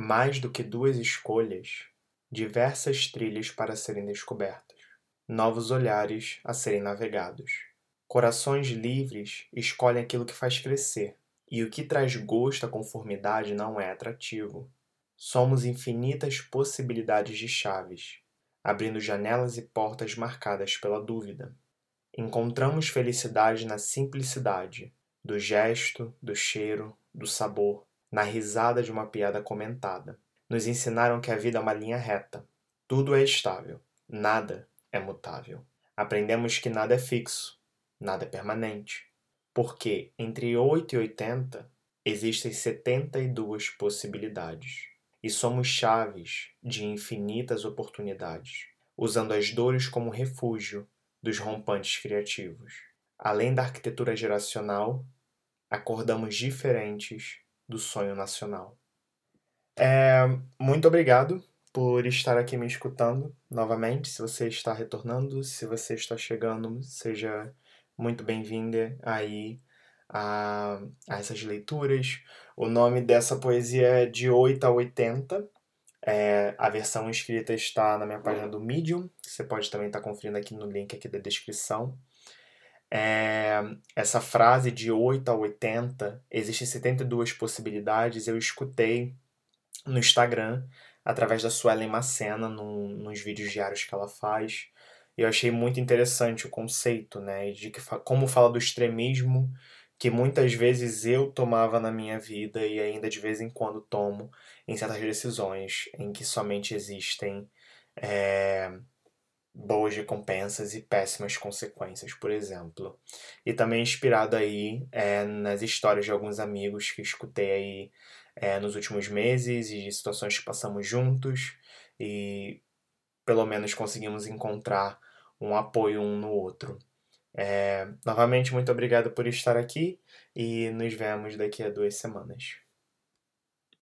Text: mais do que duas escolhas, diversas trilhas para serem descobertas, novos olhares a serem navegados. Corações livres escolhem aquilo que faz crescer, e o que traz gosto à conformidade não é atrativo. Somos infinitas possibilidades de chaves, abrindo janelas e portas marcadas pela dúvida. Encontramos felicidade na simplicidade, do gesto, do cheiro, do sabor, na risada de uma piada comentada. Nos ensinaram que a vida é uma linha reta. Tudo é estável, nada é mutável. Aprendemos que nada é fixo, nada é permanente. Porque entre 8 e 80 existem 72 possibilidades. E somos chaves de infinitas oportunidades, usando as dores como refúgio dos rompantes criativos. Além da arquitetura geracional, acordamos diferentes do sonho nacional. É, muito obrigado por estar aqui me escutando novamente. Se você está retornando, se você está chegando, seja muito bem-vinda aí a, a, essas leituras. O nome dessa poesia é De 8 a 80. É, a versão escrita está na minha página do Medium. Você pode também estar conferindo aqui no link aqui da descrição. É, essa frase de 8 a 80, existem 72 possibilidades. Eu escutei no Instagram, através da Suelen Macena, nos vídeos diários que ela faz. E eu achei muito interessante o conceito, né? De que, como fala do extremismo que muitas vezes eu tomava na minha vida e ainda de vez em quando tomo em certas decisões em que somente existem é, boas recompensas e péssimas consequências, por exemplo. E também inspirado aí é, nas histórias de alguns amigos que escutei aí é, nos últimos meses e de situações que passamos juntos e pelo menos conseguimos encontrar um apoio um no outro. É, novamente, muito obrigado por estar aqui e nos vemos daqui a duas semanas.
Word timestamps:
mais 0.00 0.40
do 0.40 0.50
que 0.50 0.62
duas 0.62 0.96
escolhas, 0.96 1.84
diversas 2.32 3.08
trilhas 3.08 3.50
para 3.50 3.76
serem 3.76 4.06
descobertas, 4.06 4.78
novos 5.28 5.70
olhares 5.70 6.40
a 6.42 6.54
serem 6.54 6.80
navegados. 6.80 7.66
Corações 8.08 8.68
livres 8.68 9.46
escolhem 9.52 10.02
aquilo 10.02 10.24
que 10.24 10.32
faz 10.32 10.58
crescer, 10.58 11.18
e 11.50 11.62
o 11.62 11.68
que 11.68 11.84
traz 11.84 12.16
gosto 12.16 12.64
à 12.64 12.68
conformidade 12.68 13.52
não 13.52 13.78
é 13.78 13.90
atrativo. 13.90 14.72
Somos 15.16 15.66
infinitas 15.66 16.40
possibilidades 16.40 17.38
de 17.38 17.46
chaves, 17.46 18.20
abrindo 18.64 18.98
janelas 18.98 19.58
e 19.58 19.62
portas 19.62 20.14
marcadas 20.14 20.78
pela 20.78 20.98
dúvida. 20.98 21.54
Encontramos 22.16 22.88
felicidade 22.88 23.66
na 23.66 23.76
simplicidade, 23.76 24.94
do 25.22 25.38
gesto, 25.38 26.16
do 26.22 26.34
cheiro, 26.34 26.96
do 27.14 27.26
sabor, 27.26 27.86
na 28.10 28.22
risada 28.22 28.82
de 28.82 28.90
uma 28.90 29.06
piada 29.06 29.40
comentada. 29.40 30.18
Nos 30.48 30.66
ensinaram 30.66 31.20
que 31.20 31.30
a 31.30 31.36
vida 31.36 31.58
é 31.58 31.60
uma 31.60 31.72
linha 31.72 31.96
reta. 31.96 32.44
Tudo 32.88 33.14
é 33.14 33.22
estável, 33.22 33.80
nada 34.08 34.68
é 34.90 34.98
mutável. 34.98 35.64
Aprendemos 35.96 36.58
que 36.58 36.68
nada 36.68 36.94
é 36.94 36.98
fixo, 36.98 37.60
nada 38.00 38.24
é 38.24 38.28
permanente. 38.28 39.08
Porque 39.54 40.12
entre 40.18 40.56
8 40.56 40.94
e 40.94 40.98
80 40.98 41.70
existem 42.04 42.52
72 42.52 43.70
possibilidades. 43.70 44.88
E 45.22 45.28
somos 45.28 45.68
chaves 45.68 46.50
de 46.62 46.84
infinitas 46.84 47.64
oportunidades, 47.64 48.68
usando 48.96 49.32
as 49.32 49.52
dores 49.52 49.86
como 49.86 50.08
refúgio 50.08 50.88
dos 51.22 51.38
rompantes 51.38 52.00
criativos. 52.00 52.82
Além 53.18 53.54
da 53.54 53.62
arquitetura 53.62 54.16
geracional, 54.16 55.04
acordamos 55.68 56.34
diferentes 56.34 57.40
do 57.70 57.78
sonho 57.78 58.14
nacional. 58.14 58.76
É, 59.78 60.26
muito 60.58 60.88
obrigado 60.88 61.42
por 61.72 62.04
estar 62.04 62.36
aqui 62.36 62.56
me 62.56 62.66
escutando 62.66 63.34
novamente. 63.50 64.08
Se 64.08 64.20
você 64.20 64.48
está 64.48 64.72
retornando, 64.74 65.42
se 65.44 65.64
você 65.66 65.94
está 65.94 66.16
chegando, 66.16 66.82
seja 66.82 67.54
muito 67.96 68.24
bem-vinda 68.24 68.98
aí 69.02 69.60
a, 70.08 70.80
a, 71.08 71.18
essas 71.18 71.42
leituras. 71.42 72.20
O 72.56 72.66
nome 72.66 73.00
dessa 73.00 73.36
poesia 73.36 73.86
é 73.86 74.06
De 74.06 74.28
8 74.28 74.64
a 74.64 74.70
80. 74.70 75.48
É, 76.02 76.54
a 76.58 76.68
versão 76.68 77.08
escrita 77.08 77.54
está 77.54 77.96
na 77.96 78.06
minha 78.06 78.20
página 78.20 78.48
do 78.48 78.60
Medium. 78.60 79.08
Você 79.22 79.44
pode 79.44 79.70
também 79.70 79.86
estar 79.86 80.00
conferindo 80.00 80.38
aqui 80.38 80.54
no 80.54 80.66
link 80.66 80.94
aqui 80.94 81.08
da 81.08 81.18
descrição. 81.18 81.96
É, 82.90 83.60
essa 83.94 84.20
frase 84.20 84.70
de 84.70 84.90
8 84.90 85.28
a 85.30 85.34
80, 85.36 86.24
existem 86.30 86.66
72 86.66 87.32
possibilidades. 87.32 88.26
Eu 88.26 88.36
escutei 88.36 89.14
no 89.86 89.98
Instagram, 89.98 90.64
através 91.04 91.42
da 91.42 91.50
Suelen 91.50 91.88
Macena, 91.88 92.48
nos 92.48 93.20
vídeos 93.20 93.52
diários 93.52 93.84
que 93.84 93.94
ela 93.94 94.08
faz. 94.08 94.68
E 95.16 95.22
eu 95.22 95.28
achei 95.28 95.50
muito 95.50 95.78
interessante 95.80 96.46
o 96.46 96.50
conceito, 96.50 97.20
né? 97.20 97.52
De 97.52 97.70
que, 97.70 97.80
como 98.04 98.26
fala 98.26 98.50
do 98.50 98.58
extremismo 98.58 99.52
que 100.00 100.10
muitas 100.10 100.54
vezes 100.54 101.04
eu 101.04 101.30
tomava 101.30 101.78
na 101.78 101.92
minha 101.92 102.18
vida 102.18 102.66
e 102.66 102.80
ainda 102.80 103.06
de 103.10 103.20
vez 103.20 103.38
em 103.38 103.50
quando 103.50 103.82
tomo 103.82 104.30
em 104.66 104.74
certas 104.74 104.98
decisões 104.98 105.90
em 105.98 106.10
que 106.10 106.24
somente 106.24 106.74
existem 106.74 107.46
é, 107.94 108.72
boas 109.90 109.96
recompensas 109.96 110.74
e 110.74 110.82
péssimas 110.82 111.36
consequências, 111.36 112.14
por 112.14 112.30
exemplo. 112.30 112.98
E 113.44 113.52
também 113.52 113.82
inspirado 113.82 114.36
aí 114.36 114.86
é, 114.92 115.24
nas 115.24 115.62
histórias 115.62 116.04
de 116.04 116.12
alguns 116.12 116.38
amigos 116.38 116.90
que 116.92 117.02
escutei 117.02 117.50
aí 117.50 117.92
é, 118.36 118.60
nos 118.60 118.76
últimos 118.76 119.08
meses 119.08 119.70
e 119.70 119.84
de 119.84 119.92
situações 119.92 120.38
que 120.38 120.44
passamos 120.44 120.86
juntos 120.86 121.56
e 121.98 122.62
pelo 123.26 123.44
menos 123.44 123.74
conseguimos 123.74 124.26
encontrar 124.26 124.98
um 125.40 125.54
apoio 125.54 126.00
um 126.00 126.16
no 126.16 126.30
outro. 126.30 126.78
É, 127.34 127.88
novamente, 128.04 128.52
muito 128.52 128.72
obrigado 128.72 129.10
por 129.10 129.26
estar 129.26 129.56
aqui 129.56 130.00
e 130.34 130.70
nos 130.70 130.94
vemos 130.94 131.36
daqui 131.36 131.62
a 131.62 131.70
duas 131.70 131.96
semanas. 131.96 132.69